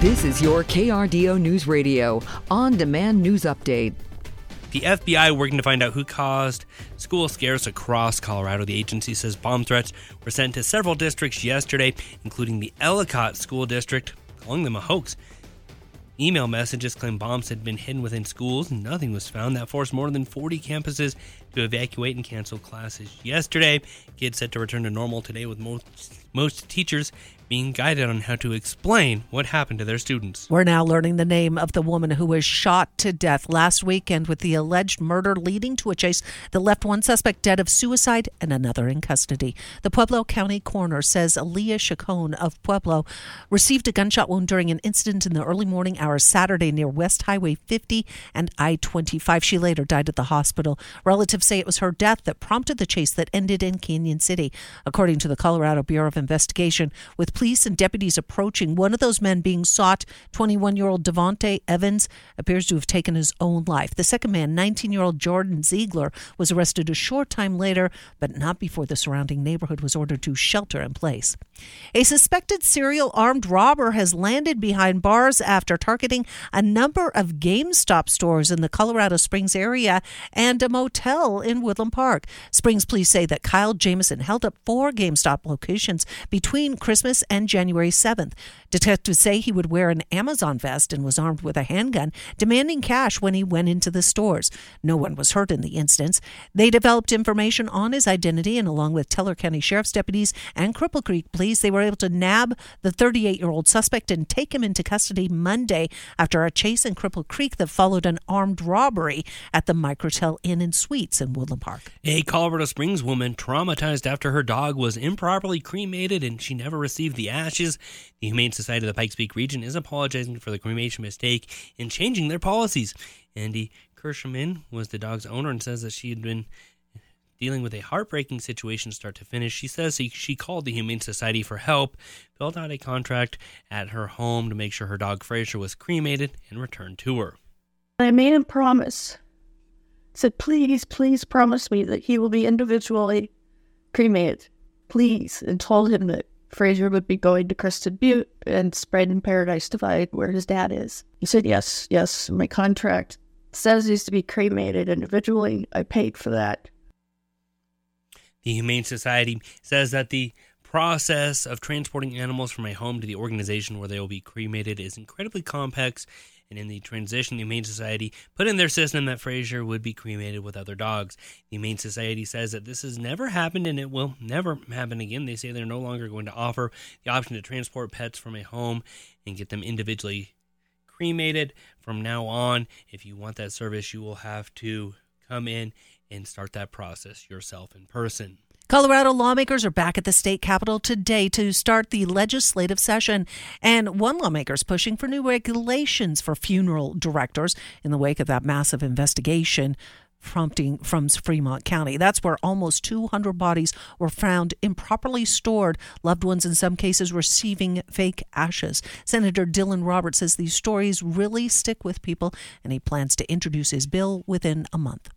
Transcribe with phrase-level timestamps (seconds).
[0.00, 3.92] This is your KRDO News Radio on demand news update.
[4.70, 6.64] The FBI working to find out who caused
[6.96, 8.64] school scares across Colorado.
[8.64, 9.92] The agency says bomb threats
[10.24, 11.92] were sent to several districts yesterday,
[12.24, 15.16] including the Ellicott School District, calling them a hoax.
[16.20, 18.70] Email messages claim bombs had been hidden within schools.
[18.70, 19.56] Nothing was found.
[19.56, 21.16] That forced more than 40 campuses
[21.54, 23.80] to evacuate and cancel classes yesterday.
[24.18, 27.10] Kids set to return to normal today, with most, most teachers
[27.50, 30.48] being guided on how to explain what happened to their students.
[30.48, 34.28] We're now learning the name of the woman who was shot to death last weekend
[34.28, 38.28] with the alleged murder leading to a chase that left one suspect dead of suicide
[38.40, 39.56] and another in custody.
[39.82, 43.04] The Pueblo County coroner says Aaliyah Chacon of Pueblo
[43.50, 47.22] received a gunshot wound during an incident in the early morning hours Saturday near West
[47.22, 49.44] Highway 50 and I 25.
[49.44, 50.78] She later died at the hospital.
[51.04, 54.52] Relatives say it was her death that prompted the chase that ended in Cañon City.
[54.84, 59.20] According to the Colorado Bureau of Investigation, with police and deputies approaching, one of those
[59.20, 63.94] men being sought, 21 year old Devonte Evans, appears to have taken his own life.
[63.94, 68.36] The second man, 19 year old Jordan Ziegler, was arrested a short time later, but
[68.36, 71.36] not before the surrounding neighborhood was ordered to shelter in place.
[71.94, 78.08] A suspected serial armed robber has landed behind bars after targeting a number of GameStop
[78.08, 80.00] stores in the Colorado Springs area
[80.32, 82.24] and a motel in Woodland Park.
[82.50, 87.90] Springs police say that Kyle Jameson held up four GameStop locations between Christmas and January
[87.90, 88.32] 7th.
[88.70, 92.80] Detectives say he would wear an Amazon vest and was armed with a handgun, demanding
[92.80, 94.50] cash when he went into the stores.
[94.82, 96.18] No one was hurt in the instance.
[96.54, 101.04] They developed information on his identity, and along with Teller County Sheriff's deputies and Cripple
[101.04, 104.64] Creek police, they were able to nab the 38 year old suspect and take him
[104.64, 109.66] into custody Monday after a chase in Cripple Creek that followed an armed robbery at
[109.66, 111.92] the Microtel Inn and Suites in Woodland Park.
[112.04, 117.16] A Colorado Springs woman traumatized after her dog was improperly cremated and she never received
[117.16, 117.78] the ashes.
[118.20, 121.90] The Humane Society of the Pikes Peak region is apologizing for the cremation mistake and
[121.90, 122.94] changing their policies.
[123.36, 126.46] Andy Kirschman was the dog's owner and says that she had been
[127.40, 129.52] dealing with a heartbreaking situation start to finish.
[129.52, 131.96] She says he, she called the Humane Society for help,
[132.36, 133.38] filled out a contract
[133.70, 137.36] at her home to make sure her dog Fraser was cremated and returned to her.
[137.98, 139.18] I made him promise.
[140.14, 143.30] Said, please, please promise me that he will be individually
[143.94, 144.48] cremated.
[144.88, 145.42] Please.
[145.46, 149.68] And told him that Fraser would be going to Crested Butte and spread in Paradise
[149.68, 151.04] Divide where his dad is.
[151.20, 153.18] He said, yes, yes, my contract
[153.52, 155.68] says he's to be cremated individually.
[155.72, 156.69] I paid for that.
[158.42, 163.16] The Humane Society says that the process of transporting animals from a home to the
[163.16, 166.06] organization where they will be cremated is incredibly complex.
[166.48, 169.92] And in the transition, the Humane Society put in their system that Fraser would be
[169.92, 171.16] cremated with other dogs.
[171.48, 175.26] The Humane Society says that this has never happened and it will never happen again.
[175.26, 176.72] They say they're no longer going to offer
[177.04, 178.82] the option to transport pets from a home
[179.26, 180.34] and get them individually
[180.86, 181.52] cremated.
[181.80, 184.94] From now on, if you want that service, you will have to
[185.28, 185.72] come in
[186.10, 188.38] and start that process yourself in person.
[188.68, 193.26] Colorado lawmakers are back at the state capitol today to start the legislative session,
[193.60, 198.28] and one lawmaker is pushing for new regulations for funeral directors in the wake of
[198.28, 199.76] that massive investigation
[200.22, 201.96] prompting from Fremont County.
[201.96, 207.82] That's where almost 200 bodies were found improperly stored, loved ones in some cases receiving
[207.90, 208.82] fake ashes.
[209.04, 212.32] Senator Dylan Roberts says these stories really stick with people,
[212.62, 215.10] and he plans to introduce his bill within a month.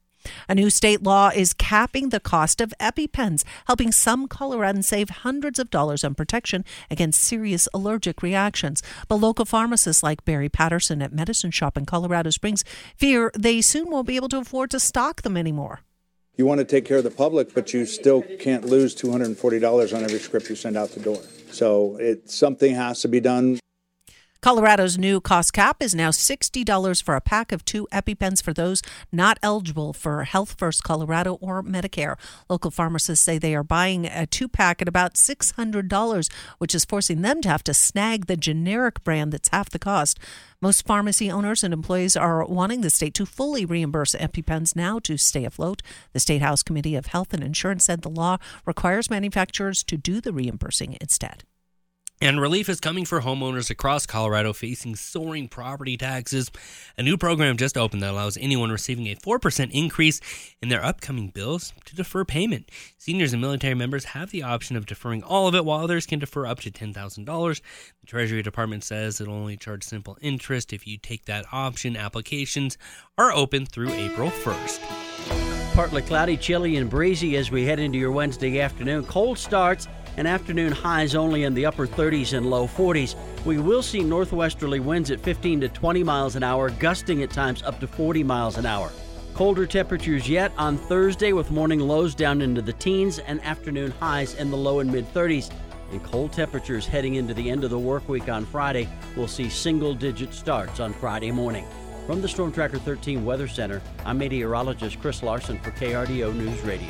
[0.48, 5.60] A new state law is capping the cost of EpiPens, helping some Coloradans save hundreds
[5.60, 8.82] of dollars on protection against serious allergic reactions.
[9.08, 12.64] But local pharmacists like Barry Patterson at Medicine Shop in Colorado Springs
[12.98, 15.82] fear they soon won't be able to afford to stock them anymore.
[16.36, 20.04] You want to take care of the public, but you still can't lose $240 on
[20.04, 21.22] every script you send out the door.
[21.52, 23.60] So it something has to be done.
[24.44, 28.82] Colorado's new cost cap is now $60 for a pack of two EpiPens for those
[29.10, 32.18] not eligible for Health First Colorado or Medicare.
[32.50, 37.22] Local pharmacists say they are buying a two pack at about $600, which is forcing
[37.22, 40.20] them to have to snag the generic brand that's half the cost.
[40.62, 45.16] Most pharmacy owners and employees are wanting the state to fully reimburse EpiPens now to
[45.16, 45.82] stay afloat.
[46.12, 50.20] The State House Committee of Health and Insurance said the law requires manufacturers to do
[50.20, 51.46] the reimbursing instead.
[52.22, 56.50] And relief is coming for homeowners across Colorado facing soaring property taxes.
[56.98, 60.22] A new program just opened that allows anyone receiving a 4% increase
[60.62, 62.70] in their upcoming bills to defer payment.
[62.98, 66.20] Seniors and military members have the option of deferring all of it, while others can
[66.20, 67.62] defer up to $10,000.
[68.00, 71.98] The Treasury Department says it'll only charge simple interest if you take that option.
[71.98, 72.78] Applications
[73.18, 75.74] are open through April 1st.
[75.74, 79.04] Partly cloudy, chilly, and breezy as we head into your Wednesday afternoon.
[79.06, 79.88] Cold starts
[80.18, 83.16] and afternoon highs only in the upper 30s and low 40s.
[83.46, 87.64] We will see northwesterly winds at 15 to 20 miles an hour, gusting at times
[87.64, 88.92] up to 40 miles an hour.
[89.34, 94.36] Colder temperatures yet on Thursday with morning lows down into the teens and afternoon highs
[94.36, 95.52] in the low and mid 30s.
[95.92, 98.88] And cold temperatures heading into the end of the work week on Friday.
[99.16, 101.66] We'll see single digit starts on Friday morning.
[102.06, 106.90] From the Storm Tracker 13 Weather Center, I'm meteorologist Chris Larson for KRDO News Radio.